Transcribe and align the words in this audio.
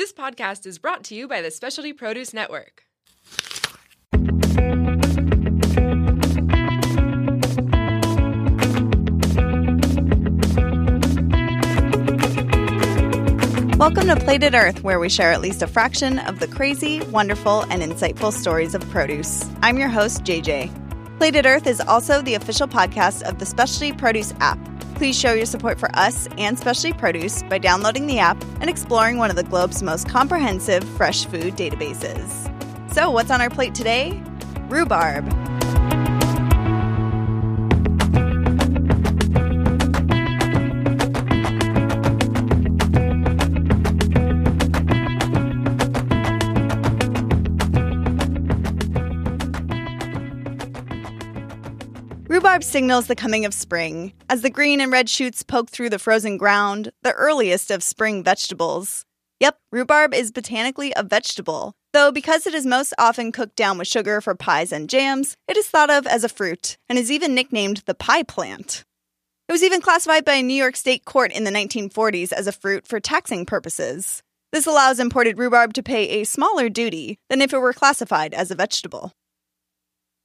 This 0.00 0.14
podcast 0.14 0.64
is 0.64 0.78
brought 0.78 1.04
to 1.04 1.14
you 1.14 1.28
by 1.28 1.42
the 1.42 1.50
Specialty 1.50 1.92
Produce 1.92 2.32
Network. 2.32 2.84
Welcome 13.76 14.06
to 14.06 14.16
Plated 14.24 14.54
Earth, 14.54 14.82
where 14.82 14.98
we 14.98 15.10
share 15.10 15.32
at 15.32 15.42
least 15.42 15.60
a 15.60 15.66
fraction 15.66 16.18
of 16.20 16.40
the 16.40 16.46
crazy, 16.46 17.02
wonderful, 17.02 17.66
and 17.68 17.82
insightful 17.82 18.32
stories 18.32 18.74
of 18.74 18.80
produce. 18.88 19.44
I'm 19.60 19.76
your 19.76 19.90
host, 19.90 20.24
JJ. 20.24 21.18
Plated 21.18 21.44
Earth 21.44 21.66
is 21.66 21.78
also 21.78 22.22
the 22.22 22.36
official 22.36 22.66
podcast 22.66 23.20
of 23.24 23.38
the 23.38 23.44
Specialty 23.44 23.92
Produce 23.92 24.32
app. 24.40 24.69
Please 25.00 25.18
show 25.18 25.32
your 25.32 25.46
support 25.46 25.80
for 25.80 25.88
us 25.96 26.28
and 26.36 26.58
Specialty 26.58 26.92
Produce 26.92 27.42
by 27.44 27.56
downloading 27.56 28.06
the 28.06 28.18
app 28.18 28.36
and 28.60 28.68
exploring 28.68 29.16
one 29.16 29.30
of 29.30 29.36
the 29.36 29.42
globe's 29.42 29.82
most 29.82 30.06
comprehensive 30.06 30.84
fresh 30.90 31.24
food 31.24 31.56
databases. 31.56 32.28
So, 32.92 33.10
what's 33.10 33.30
on 33.30 33.40
our 33.40 33.48
plate 33.48 33.74
today? 33.74 34.22
Rhubarb. 34.68 35.39
Rhubarb 52.30 52.62
signals 52.62 53.08
the 53.08 53.16
coming 53.16 53.44
of 53.44 53.52
spring, 53.52 54.12
as 54.28 54.42
the 54.42 54.50
green 54.50 54.80
and 54.80 54.92
red 54.92 55.08
shoots 55.08 55.42
poke 55.42 55.68
through 55.68 55.90
the 55.90 55.98
frozen 55.98 56.36
ground, 56.36 56.92
the 57.02 57.10
earliest 57.14 57.72
of 57.72 57.82
spring 57.82 58.22
vegetables. 58.22 59.04
Yep, 59.40 59.58
rhubarb 59.72 60.14
is 60.14 60.30
botanically 60.30 60.92
a 60.94 61.02
vegetable, 61.02 61.72
though 61.92 62.12
because 62.12 62.46
it 62.46 62.54
is 62.54 62.64
most 62.64 62.94
often 62.98 63.32
cooked 63.32 63.56
down 63.56 63.78
with 63.78 63.88
sugar 63.88 64.20
for 64.20 64.36
pies 64.36 64.70
and 64.70 64.88
jams, 64.88 65.36
it 65.48 65.56
is 65.56 65.66
thought 65.66 65.90
of 65.90 66.06
as 66.06 66.22
a 66.22 66.28
fruit 66.28 66.78
and 66.88 67.00
is 67.00 67.10
even 67.10 67.34
nicknamed 67.34 67.78
the 67.86 67.96
pie 67.96 68.22
plant. 68.22 68.84
It 69.48 69.52
was 69.52 69.64
even 69.64 69.80
classified 69.80 70.24
by 70.24 70.34
a 70.34 70.42
New 70.44 70.54
York 70.54 70.76
state 70.76 71.04
court 71.04 71.32
in 71.32 71.42
the 71.42 71.50
1940s 71.50 72.32
as 72.32 72.46
a 72.46 72.52
fruit 72.52 72.86
for 72.86 73.00
taxing 73.00 73.44
purposes. 73.44 74.22
This 74.52 74.68
allows 74.68 75.00
imported 75.00 75.36
rhubarb 75.36 75.74
to 75.74 75.82
pay 75.82 76.20
a 76.20 76.24
smaller 76.24 76.68
duty 76.68 77.18
than 77.28 77.42
if 77.42 77.52
it 77.52 77.58
were 77.58 77.72
classified 77.72 78.34
as 78.34 78.52
a 78.52 78.54
vegetable. 78.54 79.14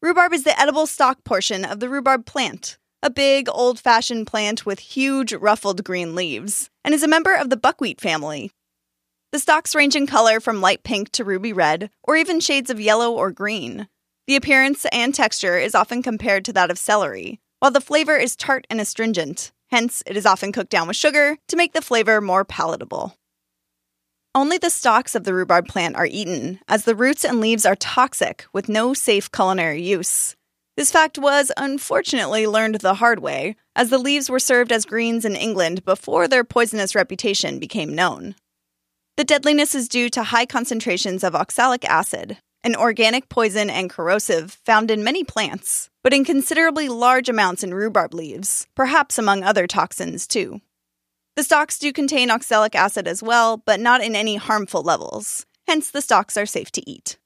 Rhubarb 0.01 0.33
is 0.33 0.43
the 0.43 0.59
edible 0.59 0.87
stalk 0.87 1.23
portion 1.23 1.65
of 1.65 1.79
the 1.79 1.89
rhubarb 1.89 2.25
plant, 2.25 2.77
a 3.01 3.09
big, 3.09 3.47
old 3.49 3.79
fashioned 3.79 4.27
plant 4.27 4.65
with 4.65 4.79
huge, 4.79 5.33
ruffled 5.33 5.83
green 5.83 6.15
leaves, 6.15 6.69
and 6.83 6.93
is 6.93 7.01
a 7.01 7.07
member 7.07 7.33
of 7.33 7.49
the 7.49 7.57
buckwheat 7.57 8.01
family. 8.01 8.51
The 9.31 9.39
stalks 9.39 9.73
range 9.73 9.95
in 9.95 10.05
color 10.05 10.39
from 10.39 10.61
light 10.61 10.83
pink 10.83 11.11
to 11.11 11.23
ruby 11.23 11.53
red, 11.53 11.89
or 12.03 12.15
even 12.17 12.39
shades 12.39 12.69
of 12.69 12.79
yellow 12.79 13.11
or 13.11 13.31
green. 13.31 13.87
The 14.27 14.35
appearance 14.35 14.85
and 14.91 15.13
texture 15.13 15.57
is 15.57 15.75
often 15.75 16.03
compared 16.03 16.45
to 16.45 16.53
that 16.53 16.69
of 16.69 16.77
celery, 16.77 17.39
while 17.59 17.71
the 17.71 17.81
flavor 17.81 18.17
is 18.17 18.35
tart 18.35 18.67
and 18.69 18.79
astringent, 18.79 19.51
hence, 19.71 20.03
it 20.05 20.17
is 20.17 20.25
often 20.25 20.51
cooked 20.51 20.71
down 20.71 20.87
with 20.87 20.97
sugar 20.97 21.37
to 21.47 21.55
make 21.55 21.73
the 21.73 21.81
flavor 21.81 22.21
more 22.21 22.45
palatable. 22.45 23.15
Only 24.35 24.57
the 24.57 24.69
stalks 24.69 25.15
of 25.15 25.23
the 25.23 25.33
rhubarb 25.33 25.69
plant 25.69 25.95
are 25.95 26.05
eaten, 26.05 26.59
as 26.67 26.83
the 26.83 26.93
roots 26.93 27.23
and 27.23 27.39
leaves 27.39 27.65
are 27.65 27.77
toxic 27.77 28.45
with 28.51 28.67
no 28.67 28.93
safe 28.93 29.31
culinary 29.31 29.81
use. 29.81 30.35
This 30.75 30.91
fact 30.91 31.17
was 31.17 31.53
unfortunately 31.55 32.45
learned 32.45 32.75
the 32.75 32.95
hard 32.95 33.19
way, 33.19 33.55
as 33.77 33.89
the 33.89 33.97
leaves 33.97 34.29
were 34.29 34.41
served 34.41 34.73
as 34.73 34.83
greens 34.83 35.23
in 35.23 35.37
England 35.37 35.85
before 35.85 36.27
their 36.27 36.43
poisonous 36.43 36.95
reputation 36.95 37.59
became 37.59 37.95
known. 37.95 38.35
The 39.15 39.23
deadliness 39.23 39.73
is 39.73 39.87
due 39.87 40.09
to 40.09 40.23
high 40.23 40.45
concentrations 40.45 41.23
of 41.23 41.33
oxalic 41.33 41.85
acid, 41.85 42.37
an 42.61 42.75
organic 42.75 43.29
poison 43.29 43.69
and 43.69 43.89
corrosive 43.89 44.59
found 44.65 44.91
in 44.91 45.01
many 45.01 45.23
plants, 45.23 45.89
but 46.03 46.13
in 46.13 46.25
considerably 46.25 46.89
large 46.89 47.29
amounts 47.29 47.63
in 47.63 47.73
rhubarb 47.73 48.13
leaves, 48.13 48.67
perhaps 48.75 49.17
among 49.17 49.43
other 49.43 49.65
toxins 49.65 50.27
too. 50.27 50.59
The 51.35 51.43
stalks 51.43 51.77
do 51.77 51.91
contain 51.91 52.31
oxalic 52.31 52.75
acid 52.75 53.07
as 53.07 53.21
well, 53.21 53.57
but 53.57 53.81
not 53.81 54.01
in 54.01 54.15
any 54.15 54.37
harmful 54.37 54.83
levels. 54.83 55.45
Hence, 55.67 55.91
the 55.91 56.01
stalks 56.01 56.37
are 56.37 56.45
safe 56.45 56.71
to 56.71 56.89
eat. 56.89 57.17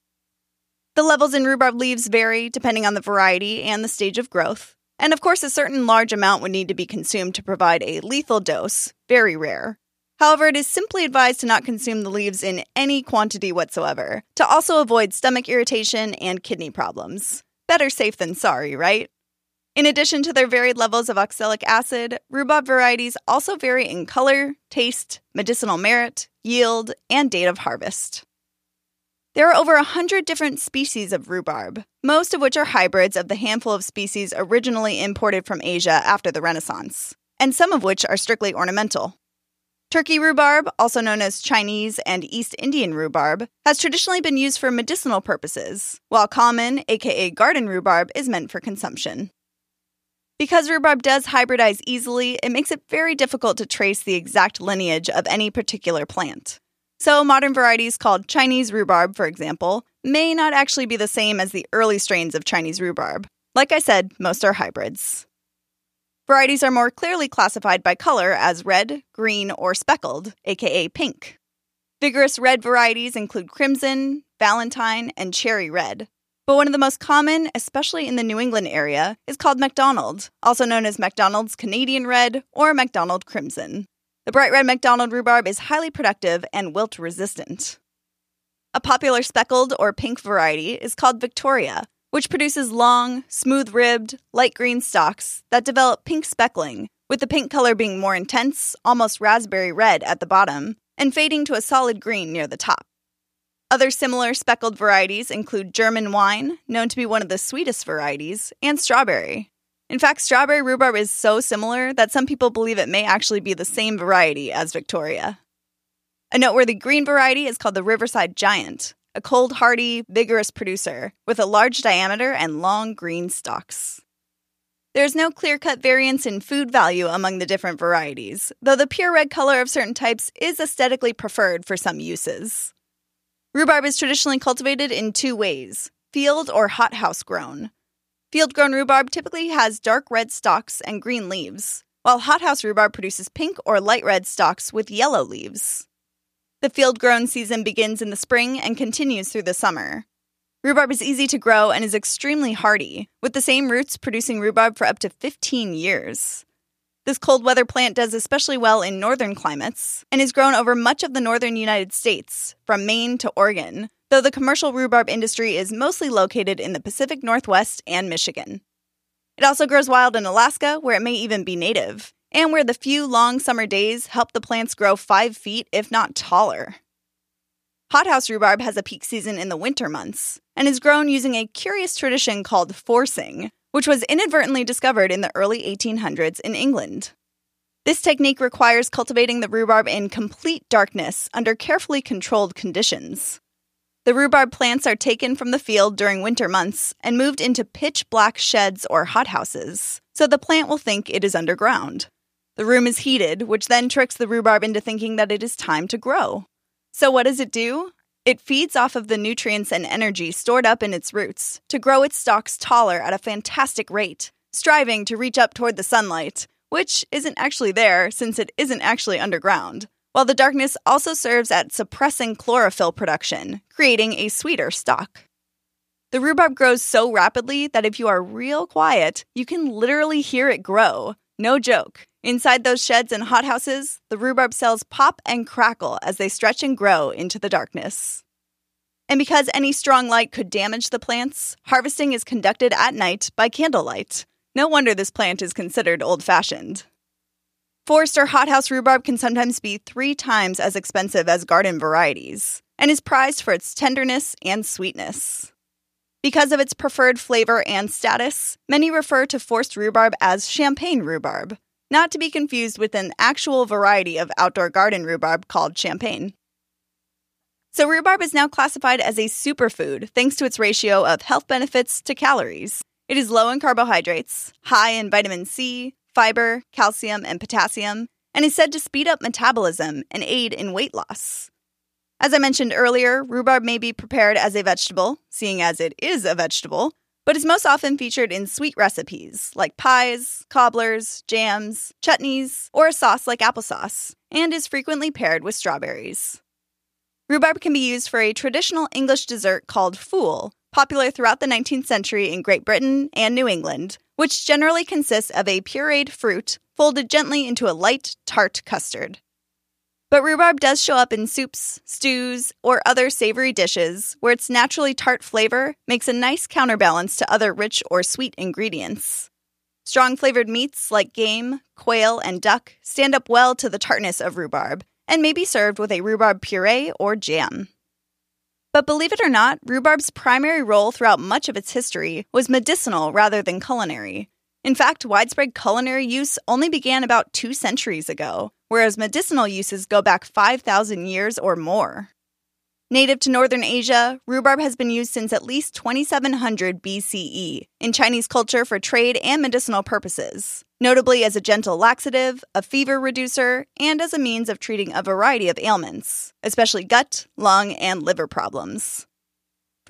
The 0.96 1.04
levels 1.04 1.32
in 1.32 1.44
rhubarb 1.44 1.76
leaves 1.76 2.08
vary 2.08 2.50
depending 2.50 2.84
on 2.84 2.94
the 2.94 3.00
variety 3.00 3.62
and 3.62 3.84
the 3.84 3.88
stage 3.88 4.18
of 4.18 4.28
growth. 4.28 4.74
And 4.98 5.12
of 5.12 5.20
course, 5.20 5.44
a 5.44 5.50
certain 5.50 5.86
large 5.86 6.12
amount 6.12 6.42
would 6.42 6.50
need 6.50 6.68
to 6.68 6.74
be 6.74 6.86
consumed 6.86 7.36
to 7.36 7.42
provide 7.42 7.84
a 7.84 8.00
lethal 8.00 8.40
dose, 8.40 8.92
very 9.08 9.36
rare. 9.36 9.78
However, 10.18 10.48
it 10.48 10.56
is 10.56 10.66
simply 10.66 11.04
advised 11.04 11.40
to 11.40 11.46
not 11.46 11.64
consume 11.64 12.02
the 12.02 12.10
leaves 12.10 12.42
in 12.42 12.64
any 12.74 13.02
quantity 13.02 13.52
whatsoever, 13.52 14.24
to 14.34 14.46
also 14.46 14.82
avoid 14.82 15.14
stomach 15.14 15.48
irritation 15.48 16.14
and 16.14 16.42
kidney 16.42 16.70
problems. 16.70 17.44
Better 17.68 17.88
safe 17.88 18.16
than 18.16 18.34
sorry, 18.34 18.74
right? 18.74 19.08
In 19.76 19.86
addition 19.86 20.22
to 20.24 20.32
their 20.32 20.48
varied 20.48 20.76
levels 20.76 21.08
of 21.08 21.16
oxalic 21.16 21.62
acid, 21.64 22.18
rhubarb 22.28 22.66
varieties 22.66 23.16
also 23.28 23.54
vary 23.54 23.88
in 23.88 24.04
color, 24.04 24.56
taste, 24.68 25.20
medicinal 25.32 25.78
merit, 25.78 26.28
yield, 26.42 26.90
and 27.08 27.30
date 27.30 27.44
of 27.46 27.58
harvest. 27.58 28.24
There 29.34 29.48
are 29.48 29.54
over 29.54 29.74
100 29.74 30.24
different 30.24 30.58
species 30.58 31.12
of 31.12 31.30
rhubarb, 31.30 31.84
most 32.02 32.34
of 32.34 32.40
which 32.40 32.56
are 32.56 32.64
hybrids 32.64 33.16
of 33.16 33.28
the 33.28 33.36
handful 33.36 33.72
of 33.72 33.84
species 33.84 34.34
originally 34.36 35.00
imported 35.00 35.46
from 35.46 35.60
Asia 35.62 36.02
after 36.04 36.32
the 36.32 36.42
Renaissance, 36.42 37.14
and 37.38 37.54
some 37.54 37.72
of 37.72 37.84
which 37.84 38.04
are 38.04 38.16
strictly 38.16 38.52
ornamental. 38.52 39.14
Turkey 39.88 40.18
rhubarb, 40.18 40.68
also 40.80 41.00
known 41.00 41.22
as 41.22 41.40
Chinese 41.40 42.00
and 42.00 42.24
East 42.24 42.56
Indian 42.58 42.92
rhubarb, 42.92 43.46
has 43.64 43.78
traditionally 43.78 44.20
been 44.20 44.36
used 44.36 44.58
for 44.58 44.72
medicinal 44.72 45.20
purposes, 45.20 46.00
while 46.08 46.26
common, 46.26 46.82
aka 46.88 47.30
garden 47.30 47.68
rhubarb, 47.68 48.10
is 48.16 48.28
meant 48.28 48.50
for 48.50 48.60
consumption. 48.60 49.30
Because 50.40 50.70
rhubarb 50.70 51.02
does 51.02 51.26
hybridize 51.26 51.82
easily, 51.86 52.38
it 52.42 52.50
makes 52.50 52.70
it 52.70 52.80
very 52.88 53.14
difficult 53.14 53.58
to 53.58 53.66
trace 53.66 54.02
the 54.02 54.14
exact 54.14 54.58
lineage 54.58 55.10
of 55.10 55.26
any 55.26 55.50
particular 55.50 56.06
plant. 56.06 56.58
So, 56.98 57.22
modern 57.22 57.52
varieties 57.52 57.98
called 57.98 58.26
Chinese 58.26 58.72
rhubarb, 58.72 59.16
for 59.16 59.26
example, 59.26 59.84
may 60.02 60.32
not 60.32 60.54
actually 60.54 60.86
be 60.86 60.96
the 60.96 61.06
same 61.06 61.40
as 61.40 61.52
the 61.52 61.66
early 61.74 61.98
strains 61.98 62.34
of 62.34 62.46
Chinese 62.46 62.80
rhubarb. 62.80 63.26
Like 63.54 63.70
I 63.70 63.80
said, 63.80 64.12
most 64.18 64.42
are 64.42 64.54
hybrids. 64.54 65.26
Varieties 66.26 66.62
are 66.62 66.70
more 66.70 66.90
clearly 66.90 67.28
classified 67.28 67.82
by 67.82 67.94
color 67.94 68.32
as 68.32 68.64
red, 68.64 69.02
green, 69.12 69.50
or 69.50 69.74
speckled, 69.74 70.32
aka 70.46 70.88
pink. 70.88 71.38
Vigorous 72.00 72.38
red 72.38 72.62
varieties 72.62 73.14
include 73.14 73.50
crimson, 73.50 74.24
valentine, 74.38 75.12
and 75.18 75.34
cherry 75.34 75.68
red, 75.68 76.08
but 76.50 76.56
one 76.56 76.66
of 76.66 76.72
the 76.72 76.78
most 76.78 76.98
common, 76.98 77.48
especially 77.54 78.08
in 78.08 78.16
the 78.16 78.24
New 78.24 78.40
England 78.40 78.66
area, 78.66 79.16
is 79.28 79.36
called 79.36 79.60
MacDonald, 79.60 80.30
also 80.42 80.64
known 80.64 80.84
as 80.84 80.98
McDonald's 80.98 81.54
Canadian 81.54 82.08
Red 82.08 82.42
or 82.50 82.74
MacDonald 82.74 83.24
Crimson. 83.24 83.86
The 84.26 84.32
bright 84.32 84.50
red 84.50 84.66
McDonald 84.66 85.12
rhubarb 85.12 85.46
is 85.46 85.60
highly 85.60 85.92
productive 85.92 86.44
and 86.52 86.74
wilt 86.74 86.98
resistant. 86.98 87.78
A 88.74 88.80
popular 88.80 89.22
speckled 89.22 89.74
or 89.78 89.92
pink 89.92 90.20
variety 90.20 90.72
is 90.72 90.96
called 90.96 91.20
Victoria, 91.20 91.84
which 92.10 92.28
produces 92.28 92.72
long, 92.72 93.22
smooth 93.28 93.72
ribbed, 93.72 94.18
light 94.32 94.54
green 94.54 94.80
stalks 94.80 95.44
that 95.52 95.64
develop 95.64 96.04
pink 96.04 96.24
speckling, 96.24 96.88
with 97.08 97.20
the 97.20 97.28
pink 97.28 97.52
color 97.52 97.76
being 97.76 98.00
more 98.00 98.16
intense, 98.16 98.74
almost 98.84 99.20
raspberry 99.20 99.70
red 99.70 100.02
at 100.02 100.18
the 100.18 100.26
bottom, 100.26 100.76
and 100.98 101.14
fading 101.14 101.44
to 101.44 101.54
a 101.54 101.60
solid 101.60 102.00
green 102.00 102.32
near 102.32 102.48
the 102.48 102.56
top. 102.56 102.84
Other 103.72 103.92
similar 103.92 104.34
speckled 104.34 104.76
varieties 104.76 105.30
include 105.30 105.72
German 105.72 106.10
wine, 106.10 106.58
known 106.66 106.88
to 106.88 106.96
be 106.96 107.06
one 107.06 107.22
of 107.22 107.28
the 107.28 107.38
sweetest 107.38 107.86
varieties, 107.86 108.52
and 108.60 108.80
strawberry. 108.80 109.52
In 109.88 110.00
fact, 110.00 110.20
strawberry 110.22 110.60
rhubarb 110.60 110.96
is 110.96 111.08
so 111.08 111.38
similar 111.38 111.92
that 111.92 112.10
some 112.10 112.26
people 112.26 112.50
believe 112.50 112.78
it 112.78 112.88
may 112.88 113.04
actually 113.04 113.38
be 113.38 113.54
the 113.54 113.64
same 113.64 113.96
variety 113.96 114.50
as 114.50 114.72
Victoria. 114.72 115.38
A 116.32 116.38
noteworthy 116.38 116.74
green 116.74 117.04
variety 117.04 117.46
is 117.46 117.58
called 117.58 117.76
the 117.76 117.84
Riverside 117.84 118.34
Giant, 118.36 118.94
a 119.14 119.20
cold, 119.20 119.52
hardy, 119.52 120.04
vigorous 120.08 120.50
producer 120.50 121.12
with 121.24 121.38
a 121.38 121.46
large 121.46 121.80
diameter 121.80 122.32
and 122.32 122.60
long 122.60 122.94
green 122.94 123.28
stalks. 123.28 124.00
There 124.94 125.04
is 125.04 125.14
no 125.14 125.30
clear 125.30 125.58
cut 125.58 125.80
variance 125.80 126.26
in 126.26 126.40
food 126.40 126.72
value 126.72 127.06
among 127.06 127.38
the 127.38 127.46
different 127.46 127.78
varieties, 127.78 128.52
though 128.60 128.74
the 128.74 128.88
pure 128.88 129.12
red 129.12 129.30
color 129.30 129.60
of 129.60 129.70
certain 129.70 129.94
types 129.94 130.32
is 130.40 130.58
aesthetically 130.58 131.12
preferred 131.12 131.64
for 131.64 131.76
some 131.76 132.00
uses. 132.00 132.74
Rhubarb 133.52 133.84
is 133.84 133.96
traditionally 133.96 134.38
cultivated 134.38 134.92
in 134.92 135.12
two 135.12 135.34
ways 135.34 135.90
field 136.12 136.48
or 136.50 136.68
hothouse 136.68 137.24
grown. 137.24 137.70
Field 138.30 138.54
grown 138.54 138.72
rhubarb 138.72 139.10
typically 139.10 139.48
has 139.48 139.80
dark 139.80 140.04
red 140.08 140.30
stalks 140.30 140.80
and 140.82 141.02
green 141.02 141.28
leaves, 141.28 141.82
while 142.02 142.20
hothouse 142.20 142.62
rhubarb 142.62 142.92
produces 142.92 143.28
pink 143.28 143.56
or 143.66 143.80
light 143.80 144.04
red 144.04 144.24
stalks 144.24 144.72
with 144.72 144.88
yellow 144.88 145.24
leaves. 145.24 145.88
The 146.62 146.70
field 146.70 147.00
grown 147.00 147.26
season 147.26 147.64
begins 147.64 148.00
in 148.00 148.10
the 148.10 148.16
spring 148.16 148.60
and 148.60 148.76
continues 148.76 149.30
through 149.30 149.42
the 149.42 149.54
summer. 149.54 150.04
Rhubarb 150.62 150.92
is 150.92 151.02
easy 151.02 151.26
to 151.26 151.38
grow 151.38 151.72
and 151.72 151.84
is 151.84 151.94
extremely 151.94 152.52
hardy, 152.52 153.08
with 153.20 153.32
the 153.32 153.40
same 153.40 153.68
roots 153.68 153.96
producing 153.96 154.38
rhubarb 154.38 154.78
for 154.78 154.86
up 154.86 155.00
to 155.00 155.10
15 155.10 155.74
years. 155.74 156.44
This 157.10 157.18
cold 157.18 157.42
weather 157.42 157.64
plant 157.64 157.96
does 157.96 158.14
especially 158.14 158.56
well 158.56 158.82
in 158.82 159.00
northern 159.00 159.34
climates 159.34 160.04
and 160.12 160.20
is 160.20 160.30
grown 160.30 160.54
over 160.54 160.76
much 160.76 161.02
of 161.02 161.12
the 161.12 161.20
northern 161.20 161.56
United 161.56 161.92
States, 161.92 162.54
from 162.64 162.86
Maine 162.86 163.18
to 163.18 163.32
Oregon, 163.34 163.88
though 164.10 164.20
the 164.20 164.30
commercial 164.30 164.72
rhubarb 164.72 165.10
industry 165.10 165.56
is 165.56 165.72
mostly 165.72 166.08
located 166.08 166.60
in 166.60 166.72
the 166.72 166.78
Pacific 166.78 167.24
Northwest 167.24 167.82
and 167.84 168.08
Michigan. 168.08 168.60
It 169.36 169.42
also 169.42 169.66
grows 169.66 169.88
wild 169.88 170.14
in 170.14 170.24
Alaska, 170.24 170.78
where 170.80 170.94
it 170.94 171.02
may 171.02 171.14
even 171.14 171.42
be 171.42 171.56
native, 171.56 172.12
and 172.30 172.52
where 172.52 172.62
the 172.62 172.74
few 172.74 173.08
long 173.08 173.40
summer 173.40 173.66
days 173.66 174.06
help 174.06 174.30
the 174.30 174.40
plants 174.40 174.76
grow 174.76 174.94
five 174.94 175.36
feet, 175.36 175.66
if 175.72 175.90
not 175.90 176.14
taller. 176.14 176.76
Hothouse 177.90 178.30
rhubarb 178.30 178.60
has 178.60 178.76
a 178.76 178.84
peak 178.84 179.02
season 179.02 179.36
in 179.36 179.48
the 179.48 179.56
winter 179.56 179.88
months 179.88 180.40
and 180.54 180.68
is 180.68 180.78
grown 180.78 181.08
using 181.08 181.34
a 181.34 181.48
curious 181.48 181.96
tradition 181.96 182.44
called 182.44 182.76
forcing, 182.76 183.50
which 183.72 183.86
was 183.86 184.02
inadvertently 184.04 184.64
discovered 184.64 185.12
in 185.12 185.20
the 185.20 185.30
early 185.34 185.62
1800s 185.62 186.40
in 186.40 186.54
England. 186.54 187.12
This 187.84 188.02
technique 188.02 188.40
requires 188.40 188.90
cultivating 188.90 189.40
the 189.40 189.48
rhubarb 189.48 189.88
in 189.88 190.08
complete 190.08 190.68
darkness 190.68 191.28
under 191.32 191.54
carefully 191.54 192.02
controlled 192.02 192.54
conditions. 192.54 193.40
The 194.04 194.14
rhubarb 194.14 194.52
plants 194.52 194.86
are 194.86 194.96
taken 194.96 195.36
from 195.36 195.50
the 195.50 195.58
field 195.58 195.96
during 195.96 196.22
winter 196.22 196.48
months 196.48 196.94
and 197.00 197.18
moved 197.18 197.40
into 197.40 197.64
pitch 197.64 198.08
black 198.10 198.38
sheds 198.38 198.86
or 198.88 199.04
hothouses, 199.06 200.00
so 200.14 200.26
the 200.26 200.38
plant 200.38 200.68
will 200.68 200.78
think 200.78 201.08
it 201.08 201.24
is 201.24 201.34
underground. 201.34 202.08
The 202.56 202.64
room 202.64 202.86
is 202.86 202.98
heated, 202.98 203.42
which 203.42 203.66
then 203.66 203.88
tricks 203.88 204.16
the 204.16 204.28
rhubarb 204.28 204.64
into 204.64 204.80
thinking 204.80 205.16
that 205.16 205.32
it 205.32 205.42
is 205.42 205.56
time 205.56 205.88
to 205.88 205.98
grow. 205.98 206.44
So, 206.92 207.10
what 207.10 207.22
does 207.22 207.40
it 207.40 207.50
do? 207.50 207.92
It 208.30 208.40
feeds 208.40 208.76
off 208.76 208.94
of 208.94 209.08
the 209.08 209.18
nutrients 209.18 209.72
and 209.72 209.84
energy 209.84 210.30
stored 210.30 210.64
up 210.64 210.84
in 210.84 210.94
its 210.94 211.12
roots 211.12 211.60
to 211.68 211.80
grow 211.80 212.04
its 212.04 212.16
stalks 212.16 212.56
taller 212.56 213.02
at 213.02 213.12
a 213.12 213.18
fantastic 213.18 213.90
rate, 213.90 214.30
striving 214.52 215.04
to 215.06 215.16
reach 215.16 215.36
up 215.36 215.52
toward 215.52 215.74
the 215.74 215.82
sunlight, 215.82 216.46
which 216.68 217.04
isn't 217.10 217.36
actually 217.36 217.72
there 217.72 218.08
since 218.12 218.38
it 218.38 218.52
isn't 218.56 218.82
actually 218.82 219.18
underground. 219.18 219.88
While 220.12 220.26
the 220.26 220.34
darkness 220.34 220.76
also 220.86 221.12
serves 221.12 221.50
at 221.50 221.72
suppressing 221.72 222.36
chlorophyll 222.36 222.92
production, 222.92 223.62
creating 223.68 224.12
a 224.12 224.28
sweeter 224.28 224.70
stalk. 224.70 225.24
The 226.12 226.20
rhubarb 226.20 226.54
grows 226.54 226.82
so 226.82 227.10
rapidly 227.10 227.66
that 227.66 227.84
if 227.84 227.98
you 227.98 228.06
are 228.06 228.22
real 228.22 228.64
quiet, 228.64 229.24
you 229.34 229.44
can 229.44 229.72
literally 229.72 230.20
hear 230.20 230.48
it 230.48 230.62
grow. 230.62 231.16
No 231.36 231.58
joke. 231.58 232.06
Inside 232.22 232.64
those 232.64 232.84
sheds 232.84 233.12
and 233.12 233.24
hothouses, 233.24 234.00
the 234.10 234.18
rhubarb 234.18 234.52
cells 234.52 234.82
pop 234.82 235.22
and 235.24 235.46
crackle 235.46 235.98
as 236.02 236.18
they 236.18 236.28
stretch 236.28 236.62
and 236.62 236.76
grow 236.76 237.10
into 237.10 237.38
the 237.38 237.48
darkness. 237.48 238.24
And 239.08 239.18
because 239.18 239.48
any 239.54 239.72
strong 239.72 240.08
light 240.08 240.30
could 240.30 240.50
damage 240.50 240.90
the 240.90 240.98
plants, 240.98 241.56
harvesting 241.66 242.12
is 242.12 242.22
conducted 242.22 242.74
at 242.74 242.94
night 242.94 243.30
by 243.36 243.48
candlelight. 243.48 244.26
No 244.54 244.68
wonder 244.68 244.94
this 244.94 245.10
plant 245.10 245.40
is 245.40 245.52
considered 245.52 246.02
old 246.02 246.22
fashioned. 246.22 246.84
Forced 247.86 248.18
or 248.18 248.26
hothouse 248.26 248.70
rhubarb 248.70 249.02
can 249.02 249.16
sometimes 249.16 249.58
be 249.58 249.78
three 249.78 250.14
times 250.14 250.60
as 250.60 250.76
expensive 250.76 251.28
as 251.28 251.44
garden 251.44 251.78
varieties 251.78 252.62
and 252.78 252.90
is 252.90 253.00
prized 253.00 253.42
for 253.42 253.52
its 253.52 253.74
tenderness 253.74 254.36
and 254.44 254.64
sweetness. 254.64 255.52
Because 256.22 256.52
of 256.52 256.60
its 256.60 256.74
preferred 256.74 257.18
flavor 257.18 257.66
and 257.66 257.90
status, 257.90 258.58
many 258.68 258.90
refer 258.90 259.24
to 259.26 259.40
forced 259.40 259.76
rhubarb 259.76 260.12
as 260.20 260.48
champagne 260.48 261.00
rhubarb, 261.00 261.56
not 261.90 262.10
to 262.12 262.18
be 262.18 262.30
confused 262.30 262.78
with 262.78 262.94
an 262.94 263.12
actual 263.18 263.66
variety 263.66 264.18
of 264.18 264.30
outdoor 264.38 264.70
garden 264.70 265.04
rhubarb 265.04 265.48
called 265.48 265.76
champagne. 265.76 266.34
So, 267.72 267.88
rhubarb 267.88 268.22
is 268.22 268.34
now 268.34 268.48
classified 268.48 269.00
as 269.00 269.18
a 269.18 269.26
superfood 269.26 270.10
thanks 270.10 270.36
to 270.36 270.44
its 270.44 270.58
ratio 270.58 271.04
of 271.06 271.22
health 271.22 271.46
benefits 271.46 272.00
to 272.02 272.14
calories. 272.14 272.82
It 273.08 273.16
is 273.16 273.30
low 273.30 273.48
in 273.50 273.60
carbohydrates, 273.60 274.52
high 274.64 274.90
in 274.90 275.10
vitamin 275.10 275.44
C, 275.44 275.94
fiber, 276.14 276.62
calcium, 276.72 277.24
and 277.24 277.40
potassium, 277.40 278.08
and 278.34 278.44
is 278.44 278.54
said 278.54 278.72
to 278.72 278.80
speed 278.80 279.08
up 279.08 279.20
metabolism 279.20 280.02
and 280.10 280.22
aid 280.22 280.52
in 280.52 280.72
weight 280.72 280.94
loss. 280.94 281.50
As 282.20 282.34
I 282.34 282.38
mentioned 282.38 282.72
earlier, 282.74 283.24
rhubarb 283.24 283.62
may 283.62 283.78
be 283.78 283.92
prepared 283.92 284.36
as 284.36 284.54
a 284.54 284.62
vegetable, 284.62 285.18
seeing 285.30 285.62
as 285.62 285.80
it 285.80 285.94
is 286.02 286.24
a 286.24 286.34
vegetable, 286.34 286.92
but 287.30 287.36
is 287.36 287.44
most 287.44 287.64
often 287.64 287.96
featured 287.96 288.32
in 288.32 288.44
sweet 288.44 288.74
recipes 288.76 289.52
like 289.54 289.76
pies, 289.76 290.44
cobblers, 290.50 291.22
jams, 291.28 291.92
chutneys, 292.02 292.68
or 292.72 292.88
a 292.88 292.92
sauce 292.92 293.24
like 293.24 293.38
applesauce, 293.38 294.16
and 294.32 294.52
is 294.52 294.66
frequently 294.66 295.12
paired 295.12 295.44
with 295.44 295.54
strawberries. 295.54 296.42
Rhubarb 297.28 297.60
can 297.60 297.72
be 297.72 297.88
used 297.88 298.08
for 298.08 298.18
a 298.18 298.32
traditional 298.32 298.88
English 298.92 299.26
dessert 299.26 299.68
called 299.68 299.96
fool, 299.96 300.50
popular 300.72 301.12
throughout 301.12 301.38
the 301.38 301.46
19th 301.46 301.86
century 301.86 302.32
in 302.32 302.42
Great 302.42 302.64
Britain 302.64 303.08
and 303.12 303.32
New 303.32 303.46
England, 303.46 303.96
which 304.16 304.44
generally 304.44 304.84
consists 304.84 305.30
of 305.30 305.46
a 305.46 305.60
pureed 305.60 306.08
fruit 306.08 306.58
folded 306.76 307.08
gently 307.08 307.46
into 307.46 307.70
a 307.70 307.78
light, 307.86 308.16
tart 308.26 308.60
custard. 308.66 309.20
But 310.10 310.24
rhubarb 310.24 310.58
does 310.58 310.82
show 310.82 310.96
up 310.96 311.12
in 311.12 311.28
soups, 311.28 311.80
stews, 311.84 312.52
or 312.64 312.82
other 312.84 313.10
savory 313.10 313.52
dishes 313.52 314.16
where 314.18 314.32
its 314.32 314.50
naturally 314.50 314.92
tart 314.92 315.22
flavor 315.22 315.76
makes 315.86 316.08
a 316.08 316.12
nice 316.12 316.48
counterbalance 316.48 317.14
to 317.16 317.32
other 317.32 317.54
rich 317.54 317.80
or 317.92 318.02
sweet 318.02 318.34
ingredients. 318.36 319.30
Strong 319.84 320.16
flavored 320.16 320.48
meats 320.48 320.90
like 320.90 321.12
game, 321.12 321.60
quail, 321.76 322.18
and 322.18 322.42
duck 322.42 322.72
stand 322.82 323.14
up 323.14 323.28
well 323.28 323.54
to 323.54 323.68
the 323.68 323.78
tartness 323.78 324.20
of 324.20 324.36
rhubarb 324.36 324.84
and 325.06 325.22
may 325.22 325.32
be 325.32 325.44
served 325.44 325.78
with 325.78 325.92
a 325.92 326.00
rhubarb 326.00 326.42
puree 326.42 326.92
or 326.98 327.14
jam. 327.14 327.68
But 328.72 328.86
believe 328.86 329.12
it 329.12 329.20
or 329.20 329.28
not, 329.28 329.58
rhubarb's 329.64 330.10
primary 330.10 330.62
role 330.62 330.90
throughout 330.90 331.20
much 331.20 331.48
of 331.48 331.56
its 331.56 331.72
history 331.72 332.26
was 332.32 332.48
medicinal 332.48 333.12
rather 333.12 333.42
than 333.42 333.60
culinary. 333.60 334.28
In 334.62 334.74
fact, 334.74 335.06
widespread 335.06 335.54
culinary 335.54 336.04
use 336.04 336.38
only 336.46 336.68
began 336.68 337.02
about 337.02 337.32
two 337.32 337.54
centuries 337.54 338.10
ago, 338.10 338.52
whereas 338.68 338.98
medicinal 338.98 339.48
uses 339.48 339.86
go 339.86 340.02
back 340.02 340.24
5,000 340.24 341.06
years 341.06 341.38
or 341.38 341.56
more. 341.56 342.10
Native 342.92 343.20
to 343.20 343.30
northern 343.30 343.64
Asia, 343.64 344.20
rhubarb 344.26 344.60
has 344.60 344.76
been 344.76 344.90
used 344.90 345.12
since 345.12 345.32
at 345.32 345.44
least 345.44 345.76
2700 345.76 346.82
BCE 346.82 347.68
in 347.78 347.92
Chinese 347.92 348.26
culture 348.26 348.64
for 348.64 348.78
trade 348.78 349.16
and 349.18 349.40
medicinal 349.40 349.82
purposes, 349.82 350.64
notably 350.78 351.24
as 351.24 351.36
a 351.36 351.40
gentle 351.40 351.78
laxative, 351.78 352.44
a 352.54 352.60
fever 352.60 353.00
reducer, 353.00 353.64
and 353.78 354.02
as 354.02 354.12
a 354.12 354.18
means 354.18 354.48
of 354.48 354.58
treating 354.58 354.92
a 354.92 355.02
variety 355.02 355.48
of 355.48 355.58
ailments, 355.58 356.32
especially 356.42 356.84
gut, 356.84 357.26
lung, 357.36 357.72
and 357.74 358.02
liver 358.02 358.26
problems. 358.26 359.06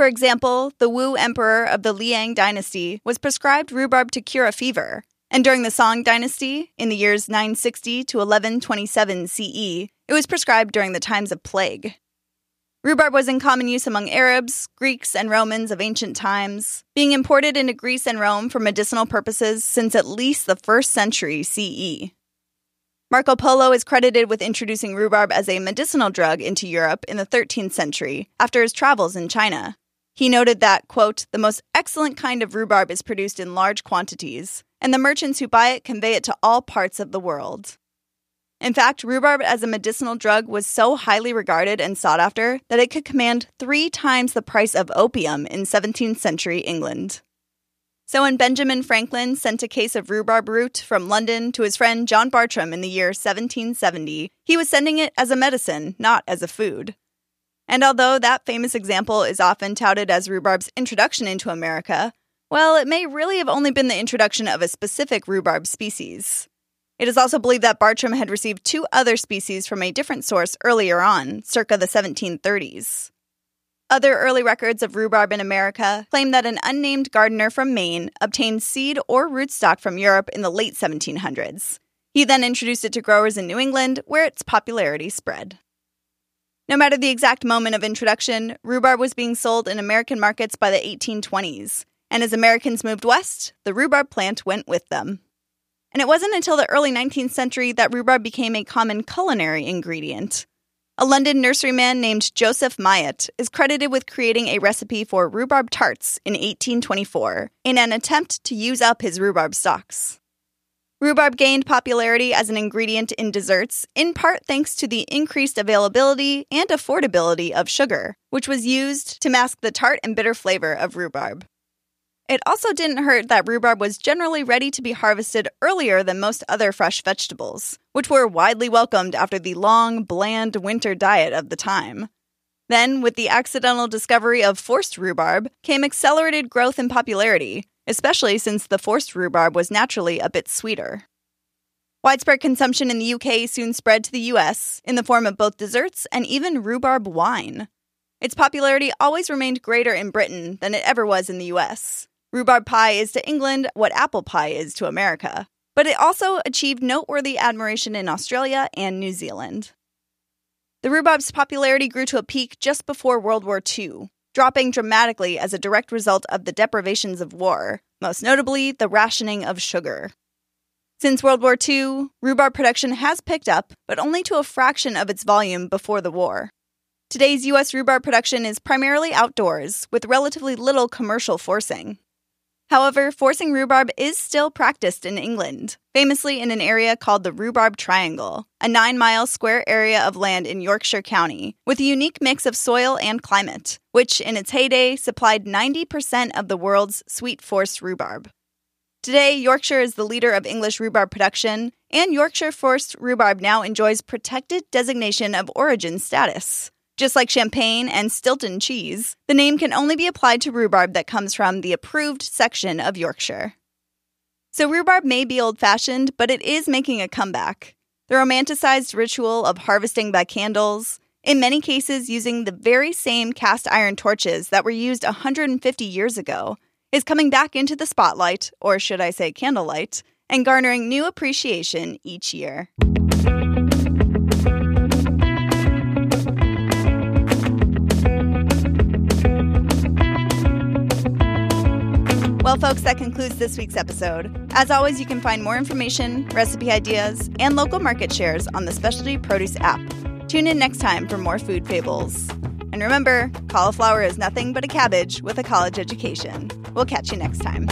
For 0.00 0.06
example, 0.06 0.73
the 0.79 0.88
Wu 0.88 1.14
emperor 1.14 1.62
of 1.62 1.82
the 1.82 1.93
Liang 1.93 2.32
dynasty 2.32 3.02
was 3.05 3.19
prescribed 3.19 3.70
rhubarb 3.70 4.11
to 4.12 4.23
cure 4.23 4.47
a 4.47 4.50
fever, 4.50 5.05
and 5.31 5.44
during 5.44 5.62
the 5.62 5.70
Song 5.70 6.02
dynasty, 6.02 6.73
in 6.79 6.88
the 6.88 6.97
years 6.97 7.29
960 7.29 8.05
to 8.05 8.17
1127 8.17 9.26
CE, 9.26 9.91
it 10.08 10.12
was 10.14 10.26
prescribed 10.26 10.73
during 10.73 10.94
the 10.94 11.00
times 11.00 11.31
of 11.31 11.43
plague. 11.43 11.97
Rhubarb 12.82 13.12
was 13.12 13.29
in 13.29 13.41
common 13.41 13.69
use 13.69 13.87
among 13.87 14.08
Arabs, 14.08 14.69
Greeks, 14.75 15.15
and 15.15 15.29
Romans 15.29 15.70
of 15.70 15.82
ancient 15.82 16.17
times, 16.17 16.82
being 16.94 17.13
imported 17.13 17.58
into 17.58 17.75
Greece 17.75 18.06
and 18.06 18.19
Rome 18.19 18.48
for 18.48 18.58
medicinal 18.58 19.05
purposes 19.05 19.65
since 19.65 19.94
at 19.94 20.06
least 20.06 20.46
the 20.46 20.56
1st 20.56 20.86
century 20.86 21.43
CE. 21.43 22.13
Marco 23.10 23.36
Polo 23.36 23.70
is 23.72 23.84
credited 23.84 24.31
with 24.31 24.41
introducing 24.41 24.94
rhubarb 24.94 25.31
as 25.31 25.46
a 25.46 25.58
medicinal 25.58 26.08
drug 26.08 26.41
into 26.41 26.67
Europe 26.67 27.05
in 27.06 27.19
the 27.19 27.27
13th 27.27 27.72
century 27.72 28.31
after 28.41 28.63
his 28.63 28.72
travels 28.72 29.15
in 29.15 29.29
China. 29.29 29.77
He 30.14 30.29
noted 30.29 30.60
that, 30.60 30.88
quote, 30.88 31.26
the 31.32 31.38
most 31.38 31.62
excellent 31.74 32.17
kind 32.17 32.43
of 32.43 32.55
rhubarb 32.55 32.90
is 32.90 33.02
produced 33.02 33.40
in 33.40 33.55
large 33.55 33.84
quantities, 33.84 34.64
and 34.81 34.93
the 34.93 34.98
merchants 34.98 35.38
who 35.38 35.48
buy 35.48 35.69
it 35.69 35.84
convey 35.84 36.14
it 36.14 36.24
to 36.24 36.36
all 36.43 36.62
parts 36.62 37.00
of 37.00 37.12
the 37.12 37.20
world. 37.20 37.79
In 38.60 38.74
fact, 38.74 39.05
rhubarb 39.05 39.40
as 39.43 39.62
a 39.62 39.67
medicinal 39.67 40.17
drug 40.17 40.46
was 40.46 40.67
so 40.67 40.94
highly 40.94 41.32
regarded 41.32 41.81
and 41.81 41.96
sought 41.96 42.20
after 42.20 42.60
that 42.69 42.79
it 42.79 42.90
could 42.90 43.06
command 43.06 43.46
three 43.58 43.88
times 43.88 44.34
the 44.34 44.43
price 44.43 44.74
of 44.74 44.93
opium 44.94 45.46
in 45.46 45.62
17th 45.62 46.19
century 46.19 46.58
England. 46.58 47.22
So, 48.06 48.22
when 48.22 48.36
Benjamin 48.36 48.82
Franklin 48.82 49.36
sent 49.36 49.62
a 49.62 49.69
case 49.69 49.94
of 49.94 50.10
rhubarb 50.10 50.48
root 50.48 50.84
from 50.84 51.08
London 51.08 51.52
to 51.52 51.62
his 51.62 51.76
friend 51.76 52.08
John 52.08 52.29
Bartram 52.29 52.72
in 52.72 52.81
the 52.81 52.88
year 52.88 53.10
1770, 53.10 54.31
he 54.44 54.56
was 54.56 54.69
sending 54.69 54.98
it 54.98 55.12
as 55.17 55.31
a 55.31 55.36
medicine, 55.36 55.94
not 55.98 56.24
as 56.26 56.43
a 56.43 56.48
food. 56.48 56.96
And 57.70 57.84
although 57.84 58.19
that 58.19 58.44
famous 58.44 58.74
example 58.74 59.22
is 59.22 59.39
often 59.39 59.77
touted 59.77 60.10
as 60.10 60.29
rhubarb's 60.29 60.69
introduction 60.77 61.29
into 61.29 61.50
America, 61.50 62.12
well, 62.50 62.74
it 62.74 62.89
may 62.89 63.06
really 63.06 63.39
have 63.39 63.48
only 63.48 63.70
been 63.70 63.86
the 63.86 63.96
introduction 63.96 64.48
of 64.48 64.60
a 64.60 64.67
specific 64.67 65.29
rhubarb 65.29 65.69
species. 65.69 66.48
It 66.98 67.06
is 67.06 67.17
also 67.17 67.39
believed 67.39 67.62
that 67.62 67.79
Bartram 67.79 68.12
had 68.12 68.29
received 68.29 68.65
two 68.65 68.89
other 68.91 69.17
species 69.17 69.69
from 69.69 69.84
a 69.84 69.93
different 69.93 70.24
source 70.24 70.56
earlier 70.65 71.00
on, 71.00 71.44
circa 71.44 71.77
the 71.77 71.86
1730s. 71.86 73.12
Other 73.89 74.19
early 74.19 74.43
records 74.43 74.82
of 74.82 74.96
rhubarb 74.96 75.32
in 75.32 75.41
America 75.41 76.08
claim 76.10 76.32
that 76.32 76.46
an 76.46 76.58
unnamed 76.65 77.12
gardener 77.12 77.50
from 77.50 77.72
Maine 77.72 78.10
obtained 78.20 78.65
seed 78.65 78.98
or 79.06 79.29
rootstock 79.29 79.79
from 79.79 79.96
Europe 79.96 80.29
in 80.32 80.43
the 80.43 80.50
late 80.50 80.74
1700s. 80.74 81.79
He 82.12 82.24
then 82.24 82.43
introduced 82.43 82.84
it 82.84 82.93
to 82.94 83.00
growers 83.00 83.39
in 83.39 83.46
New 83.46 83.60
England, 83.60 84.00
where 84.06 84.24
its 84.24 84.43
popularity 84.43 85.08
spread. 85.08 85.60
No 86.70 86.77
matter 86.77 86.96
the 86.96 87.10
exact 87.10 87.44
moment 87.44 87.74
of 87.74 87.82
introduction, 87.82 88.56
rhubarb 88.62 89.00
was 89.00 89.12
being 89.12 89.34
sold 89.34 89.67
in 89.67 89.81
American 89.81 90.20
markets 90.20 90.55
by 90.55 90.70
the 90.70 90.77
1820s, 90.77 91.84
and 92.12 92.22
as 92.22 92.32
Americans 92.32 92.84
moved 92.84 93.05
west, 93.05 93.55
the 93.65 93.74
rhubarb 93.74 94.08
plant 94.08 94.46
went 94.46 94.69
with 94.69 94.89
them. 94.89 95.19
and 95.91 96.00
it 96.00 96.06
wasn't 96.06 96.32
until 96.32 96.56
the 96.56 96.70
early 96.70 96.93
19th 96.93 97.32
century 97.32 97.72
that 97.72 97.93
rhubarb 97.93 98.22
became 98.22 98.55
a 98.55 98.62
common 98.62 99.03
culinary 99.03 99.67
ingredient. 99.67 100.46
A 100.96 101.05
London 101.05 101.43
nurseryman 101.43 101.96
named 101.96 102.32
Joseph 102.36 102.79
Myatt 102.79 103.29
is 103.36 103.48
credited 103.48 103.91
with 103.91 104.06
creating 104.06 104.46
a 104.46 104.60
recipe 104.60 105.03
for 105.03 105.29
rhubarb 105.29 105.70
tarts 105.70 106.20
in 106.24 106.34
1824 106.34 107.50
in 107.65 107.79
an 107.79 107.91
attempt 107.91 108.44
to 108.44 108.55
use 108.55 108.81
up 108.81 109.03
his 109.03 109.19
rhubarb 109.19 109.56
stocks. 109.56 110.19
Rhubarb 111.03 111.39
gained 111.39 111.65
popularity 111.65 112.35
as 112.35 112.51
an 112.51 112.59
ingredient 112.59 113.11
in 113.13 113.31
desserts, 113.31 113.87
in 113.95 114.13
part 114.13 114.45
thanks 114.45 114.77
to 114.77 114.87
the 114.87 115.07
increased 115.11 115.57
availability 115.57 116.47
and 116.51 116.69
affordability 116.69 117.53
of 117.53 117.71
sugar, 117.71 118.19
which 118.29 118.47
was 118.47 118.67
used 118.67 119.23
to 119.23 119.31
mask 119.31 119.63
the 119.63 119.71
tart 119.71 119.99
and 120.05 120.15
bitter 120.15 120.35
flavor 120.35 120.75
of 120.75 120.97
rhubarb. 120.97 121.47
It 122.29 122.41
also 122.45 122.75
didn't 122.75 123.05
hurt 123.05 123.29
that 123.29 123.49
rhubarb 123.49 123.81
was 123.81 123.97
generally 123.97 124.45
ready 124.45 124.71
to 124.73 124.83
be 124.83 124.93
harvested 124.93 125.49
earlier 125.63 126.03
than 126.03 126.21
most 126.21 126.45
other 126.51 126.71
fresh 126.71 127.03
vegetables, 127.03 127.79
which 127.95 128.11
were 128.11 128.27
widely 128.27 128.69
welcomed 128.69 129.15
after 129.15 129.39
the 129.39 129.55
long, 129.55 130.05
bland 130.05 130.57
winter 130.57 130.95
diet 130.95 131.33
of 131.33 131.49
the 131.49 131.57
time. 131.57 132.11
Then, 132.69 133.01
with 133.01 133.17
the 133.17 133.31
accidental 133.31 133.89
discovery 133.89 134.45
of 134.45 134.59
forced 134.59 134.99
rhubarb, 134.99 135.51
came 135.63 135.83
accelerated 135.83 136.51
growth 136.51 136.79
in 136.79 136.91
popularity, 136.91 137.65
especially 137.91 138.39
since 138.39 138.69
the 138.69 138.79
forced 138.79 139.15
rhubarb 139.17 139.56
was 139.56 139.70
naturally 139.70 140.20
a 140.20 140.31
bit 140.31 140.49
sweeter. 140.49 141.03
Widespread 142.03 142.41
consumption 142.41 142.91
in 142.91 142.99
the 142.99 143.15
UK 143.15 143.49
soon 143.49 143.75
spread 143.75 144.05
to 144.05 144.13
the 144.13 144.31
US 144.32 144.81
in 144.85 144.94
the 144.94 145.03
form 145.03 145.27
of 145.27 145.37
both 145.37 145.59
desserts 145.59 146.06
and 146.11 146.25
even 146.25 146.63
rhubarb 146.63 147.06
wine. 147.06 147.69
Its 148.20 148.35
popularity 148.35 148.91
always 149.01 149.29
remained 149.29 149.61
greater 149.61 149.93
in 149.93 150.11
Britain 150.11 150.56
than 150.61 150.73
it 150.73 150.82
ever 150.87 151.05
was 151.05 151.29
in 151.29 151.39
the 151.39 151.53
US. 151.56 152.06
Rhubarb 152.32 152.65
pie 152.65 152.93
is 152.93 153.13
to 153.13 153.29
England 153.29 153.69
what 153.75 153.94
apple 153.94 154.23
pie 154.23 154.49
is 154.49 154.73
to 154.75 154.87
America, 154.87 155.49
but 155.75 155.87
it 155.87 155.99
also 155.99 156.41
achieved 156.47 156.82
noteworthy 156.82 157.37
admiration 157.37 157.97
in 157.97 158.09
Australia 158.09 158.69
and 158.75 159.01
New 159.01 159.13
Zealand. 159.13 159.73
The 160.82 160.91
rhubarb's 160.91 161.32
popularity 161.32 161.89
grew 161.89 162.06
to 162.06 162.19
a 162.19 162.23
peak 162.23 162.59
just 162.61 162.87
before 162.87 163.19
World 163.19 163.44
War 163.44 163.61
II, 163.79 164.11
dropping 164.34 164.70
dramatically 164.70 165.39
as 165.39 165.53
a 165.53 165.58
direct 165.58 165.93
result 165.93 166.25
of 166.29 166.44
the 166.44 166.53
deprivations 166.53 167.20
of 167.20 167.32
war, 167.32 167.81
most 168.01 168.22
notably 168.22 168.72
the 168.72 168.89
rationing 168.89 169.44
of 169.44 169.60
sugar. 169.60 170.13
Since 171.01 171.22
World 171.22 171.43
War 171.43 171.56
II, 171.69 172.08
rhubarb 172.20 172.53
production 172.53 172.93
has 172.93 173.20
picked 173.20 173.49
up, 173.49 173.72
but 173.89 173.99
only 173.99 174.22
to 174.25 174.39
a 174.39 174.43
fraction 174.43 174.96
of 174.96 175.08
its 175.08 175.25
volume 175.25 175.67
before 175.67 176.01
the 176.01 176.10
war. 176.10 176.51
Today's 177.08 177.46
U.S. 177.46 177.72
rhubarb 177.75 178.03
production 178.03 178.44
is 178.44 178.58
primarily 178.58 179.13
outdoors, 179.13 179.89
with 179.91 180.05
relatively 180.05 180.55
little 180.56 180.89
commercial 180.89 181.39
forcing. 181.39 181.99
However, 182.70 183.10
forcing 183.10 183.53
rhubarb 183.53 183.91
is 183.96 184.17
still 184.17 184.48
practiced 184.48 185.05
in 185.05 185.19
England, 185.19 185.77
famously 185.93 186.41
in 186.41 186.53
an 186.53 186.60
area 186.60 186.96
called 186.96 187.24
the 187.24 187.32
Rhubarb 187.32 187.77
Triangle, 187.77 188.46
a 188.60 188.69
nine 188.69 188.96
mile 188.96 189.27
square 189.27 189.69
area 189.69 190.00
of 190.06 190.15
land 190.15 190.46
in 190.46 190.60
Yorkshire 190.60 191.03
County, 191.03 191.56
with 191.67 191.81
a 191.81 191.84
unique 191.84 192.19
mix 192.20 192.46
of 192.46 192.55
soil 192.55 192.96
and 193.03 193.22
climate, 193.22 193.81
which 193.91 194.20
in 194.20 194.36
its 194.36 194.53
heyday 194.53 194.94
supplied 194.94 195.46
90% 195.46 196.31
of 196.39 196.46
the 196.46 196.56
world's 196.56 197.03
sweet 197.08 197.43
forced 197.43 197.82
rhubarb. 197.82 198.31
Today, 199.03 199.34
Yorkshire 199.34 199.81
is 199.81 199.96
the 199.96 200.05
leader 200.05 200.31
of 200.31 200.46
English 200.46 200.79
rhubarb 200.79 201.10
production, 201.10 201.72
and 201.91 202.12
Yorkshire 202.12 202.53
forced 202.53 202.94
rhubarb 203.00 203.41
now 203.41 203.62
enjoys 203.62 204.00
protected 204.00 204.62
designation 204.70 205.34
of 205.34 205.50
origin 205.56 205.98
status. 205.98 206.70
Just 207.01 207.17
like 207.17 207.31
champagne 207.31 207.89
and 207.89 208.13
Stilton 208.13 208.61
cheese, 208.61 209.17
the 209.27 209.33
name 209.33 209.57
can 209.57 209.73
only 209.73 209.97
be 209.97 210.07
applied 210.07 210.43
to 210.43 210.53
rhubarb 210.53 210.93
that 210.93 211.07
comes 211.07 211.33
from 211.33 211.63
the 211.63 211.73
approved 211.73 212.21
section 212.21 212.79
of 212.79 212.99
Yorkshire. 212.99 213.55
So, 214.51 214.69
rhubarb 214.69 215.03
may 215.05 215.25
be 215.25 215.41
old 215.41 215.59
fashioned, 215.59 216.15
but 216.19 216.31
it 216.31 216.43
is 216.43 216.69
making 216.69 217.01
a 217.01 217.09
comeback. 217.09 217.75
The 218.09 218.17
romanticized 218.17 218.95
ritual 218.95 219.47
of 219.47 219.57
harvesting 219.57 220.13
by 220.13 220.25
candles, 220.25 221.01
in 221.25 221.41
many 221.41 221.63
cases 221.63 222.11
using 222.11 222.45
the 222.45 222.53
very 222.53 222.93
same 222.93 223.33
cast 223.33 223.67
iron 223.73 223.97
torches 223.97 224.51
that 224.51 224.67
were 224.67 224.71
used 224.71 225.03
150 225.03 225.85
years 225.87 226.19
ago, 226.19 226.59
is 226.93 227.03
coming 227.03 227.31
back 227.31 227.57
into 227.57 227.75
the 227.75 227.87
spotlight, 227.87 228.51
or 228.61 228.79
should 228.79 229.01
I 229.01 229.09
say 229.09 229.33
candlelight, 229.33 230.03
and 230.29 230.45
garnering 230.45 230.87
new 230.87 231.07
appreciation 231.07 231.99
each 232.05 232.35
year. 232.35 232.69
Well, 242.51 242.59
folks, 242.59 242.81
that 242.83 242.99
concludes 242.99 243.39
this 243.39 243.57
week's 243.57 243.77
episode. 243.77 244.49
As 244.55 244.73
always, 244.73 244.99
you 244.99 245.07
can 245.07 245.21
find 245.21 245.45
more 245.45 245.57
information, 245.57 246.29
recipe 246.31 246.73
ideas, 246.73 247.31
and 247.39 247.55
local 247.55 247.79
market 247.79 248.13
shares 248.13 248.49
on 248.49 248.65
the 248.65 248.73
Specialty 248.73 249.19
Produce 249.19 249.55
app. 249.61 249.81
Tune 250.27 250.49
in 250.49 250.59
next 250.59 250.79
time 250.79 251.07
for 251.07 251.17
more 251.17 251.39
food 251.39 251.65
fables. 251.65 252.29
And 252.73 252.83
remember, 252.83 253.31
cauliflower 253.47 254.03
is 254.03 254.19
nothing 254.19 254.53
but 254.53 254.65
a 254.65 254.67
cabbage 254.67 255.23
with 255.23 255.39
a 255.39 255.45
college 255.45 255.79
education. 255.79 256.51
We'll 256.75 256.87
catch 256.87 257.13
you 257.13 257.19
next 257.19 257.39
time. 257.39 257.69